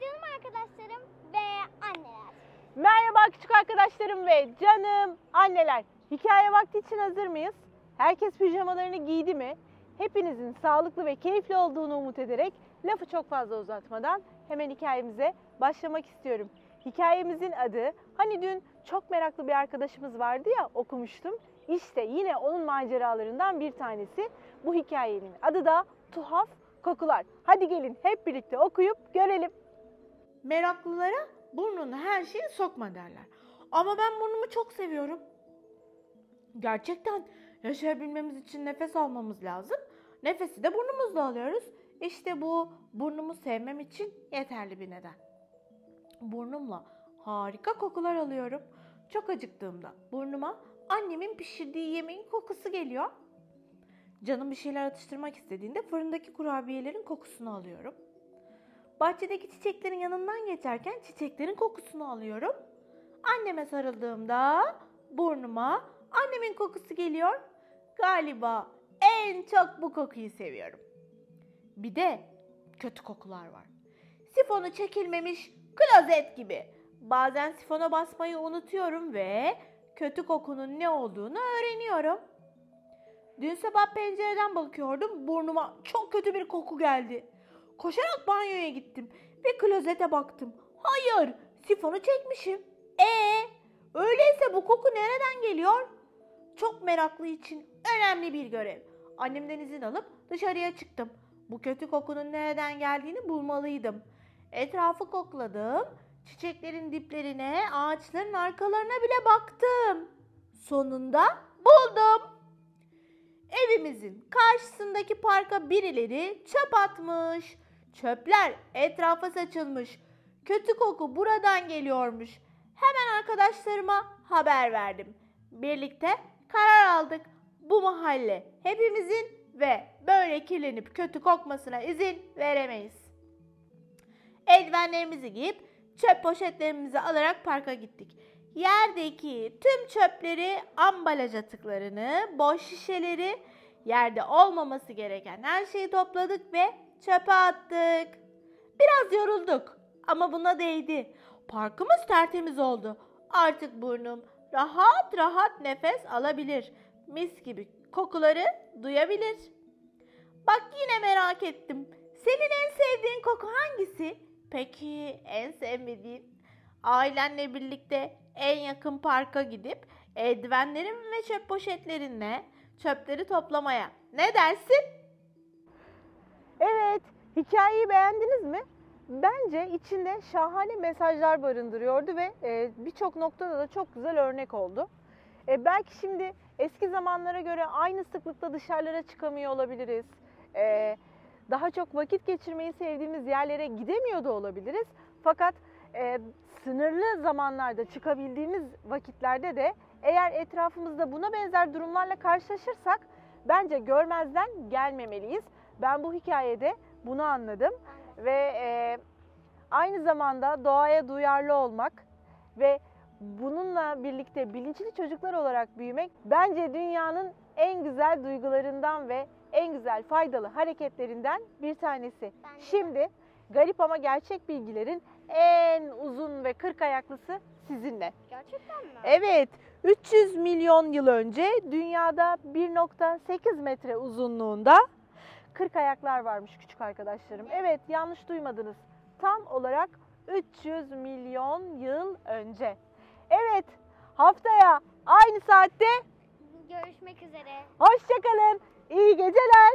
[0.00, 1.02] canım arkadaşlarım
[1.32, 1.46] ve
[1.80, 2.28] anneler.
[2.76, 5.84] Merhaba küçük arkadaşlarım ve canım anneler.
[6.10, 7.54] Hikaye vakti için hazır mıyız?
[7.98, 9.54] Herkes pijamalarını giydi mi?
[9.98, 12.54] Hepinizin sağlıklı ve keyifli olduğunu umut ederek
[12.84, 16.50] lafı çok fazla uzatmadan hemen hikayemize başlamak istiyorum.
[16.86, 21.34] Hikayemizin adı hani dün çok meraklı bir arkadaşımız vardı ya okumuştum.
[21.68, 24.28] İşte yine onun maceralarından bir tanesi.
[24.64, 26.48] Bu hikayenin adı da Tuhaf
[26.82, 27.24] Kokular.
[27.44, 29.50] Hadi gelin hep birlikte okuyup görelim.
[30.42, 33.24] Meraklılara burnunu her şeye sokma derler.
[33.72, 35.20] Ama ben burnumu çok seviyorum.
[36.58, 37.26] Gerçekten
[37.62, 39.76] yaşayabilmemiz için nefes almamız lazım.
[40.22, 41.64] Nefesi de burnumuzla alıyoruz.
[42.00, 45.14] İşte bu burnumu sevmem için yeterli bir neden.
[46.20, 46.84] Burnumla
[47.24, 48.62] harika kokular alıyorum.
[49.10, 53.10] Çok acıktığımda burnuma annemin pişirdiği yemeğin kokusu geliyor.
[54.24, 57.94] Canım bir şeyler atıştırmak istediğinde fırındaki kurabiyelerin kokusunu alıyorum.
[59.00, 62.52] Bahçedeki çiçeklerin yanından geçerken çiçeklerin kokusunu alıyorum.
[63.22, 64.62] Anneme sarıldığımda
[65.10, 67.40] burnuma annemin kokusu geliyor.
[67.96, 68.66] Galiba
[69.00, 70.80] en çok bu kokuyu seviyorum.
[71.76, 72.20] Bir de
[72.78, 73.66] kötü kokular var.
[74.34, 76.66] Sifonu çekilmemiş klozet gibi.
[77.00, 79.58] Bazen sifona basmayı unutuyorum ve
[79.96, 82.20] kötü kokunun ne olduğunu öğreniyorum.
[83.40, 85.28] Dün sabah pencereden bakıyordum.
[85.28, 87.24] Burnuma çok kötü bir koku geldi.
[87.78, 89.10] Koşarak banyoya gittim
[89.44, 90.52] ve klozete baktım.
[90.82, 91.34] Hayır,
[91.68, 92.60] sifonu çekmişim.
[93.00, 93.48] Ee,
[93.94, 95.88] öyleyse bu koku nereden geliyor?
[96.56, 98.80] Çok meraklı için önemli bir görev.
[99.18, 101.10] Annemden izin alıp dışarıya çıktım.
[101.50, 104.02] Bu kötü kokunun nereden geldiğini bulmalıydım.
[104.52, 105.88] Etrafı kokladım.
[106.26, 110.08] Çiçeklerin diplerine, ağaçların arkalarına bile baktım.
[110.54, 112.30] Sonunda buldum.
[113.50, 117.56] Evimizin karşısındaki parka birileri çöp atmış.
[118.00, 119.98] Çöpler etrafa saçılmış.
[120.44, 122.30] Kötü koku buradan geliyormuş.
[122.74, 125.16] Hemen arkadaşlarıma haber verdim.
[125.50, 126.08] Birlikte
[126.48, 127.20] karar aldık.
[127.60, 133.08] Bu mahalle hepimizin ve böyle kirlenip kötü kokmasına izin veremeyiz.
[134.46, 135.56] Eldivenlerimizi giyip
[135.98, 138.16] çöp poşetlerimizi alarak parka gittik.
[138.54, 143.36] Yerdeki tüm çöpleri, ambalaj atıklarını, boş şişeleri,
[143.84, 148.18] yerde olmaması gereken her şeyi topladık ve çöpe attık.
[148.80, 151.14] Biraz yorulduk ama buna değdi.
[151.48, 152.96] Parkımız tertemiz oldu.
[153.30, 156.72] Artık burnum rahat rahat nefes alabilir.
[157.06, 158.44] Mis gibi kokuları
[158.82, 159.36] duyabilir.
[160.46, 161.88] Bak yine merak ettim.
[162.24, 164.18] Senin en sevdiğin koku hangisi?
[164.50, 166.38] Peki en sevmediğin?
[166.82, 169.86] Ailenle birlikte en yakın parka gidip
[170.16, 172.44] eldivenlerin ve çöp poşetlerinle
[172.82, 173.90] çöpleri toplamaya.
[174.12, 174.97] Ne dersin?
[176.60, 177.02] Evet,
[177.36, 178.60] hikayeyi beğendiniz mi?
[179.08, 184.88] Bence içinde şahane mesajlar barındırıyordu ve e, birçok noktada da çok güzel örnek oldu.
[185.48, 190.06] E, belki şimdi eski zamanlara göre aynı sıklıkta dışarılara çıkamıyor olabiliriz.
[190.56, 190.96] E,
[191.50, 194.86] daha çok vakit geçirmeyi sevdiğimiz yerlere gidemiyor da olabiliriz.
[195.22, 195.54] Fakat
[196.64, 203.00] sınırlı zamanlarda çıkabildiğimiz vakitlerde de eğer etrafımızda buna benzer durumlarla karşılaşırsak
[203.48, 205.44] bence görmezden gelmemeliyiz.
[205.82, 206.74] Ben bu hikayede
[207.04, 207.72] bunu anladım
[208.16, 208.98] ve e,
[209.70, 211.92] aynı zamanda doğaya duyarlı olmak
[212.56, 212.78] ve
[213.20, 220.46] bununla birlikte bilinçli çocuklar olarak büyümek bence dünyanın en güzel duygularından ve en güzel faydalı
[220.46, 222.32] hareketlerinden bir tanesi.
[222.60, 223.08] Şimdi
[223.50, 228.12] garip ama gerçek bilgilerin en uzun ve kırk ayaklısı sizinle.
[228.30, 228.90] Gerçekten mi?
[229.04, 229.48] Evet,
[229.84, 234.76] 300 milyon yıl önce dünyada 1.8 metre uzunluğunda
[235.58, 237.46] 40 ayaklar varmış küçük arkadaşlarım.
[237.50, 238.76] Evet, yanlış duymadınız.
[239.18, 239.90] Tam olarak
[240.28, 242.76] 300 milyon yıl önce.
[243.30, 243.64] Evet,
[244.14, 245.84] haftaya aynı saatte
[246.68, 247.62] Görüşmek üzere.
[247.78, 248.60] hoşçakalın.
[248.90, 249.74] İyi geceler.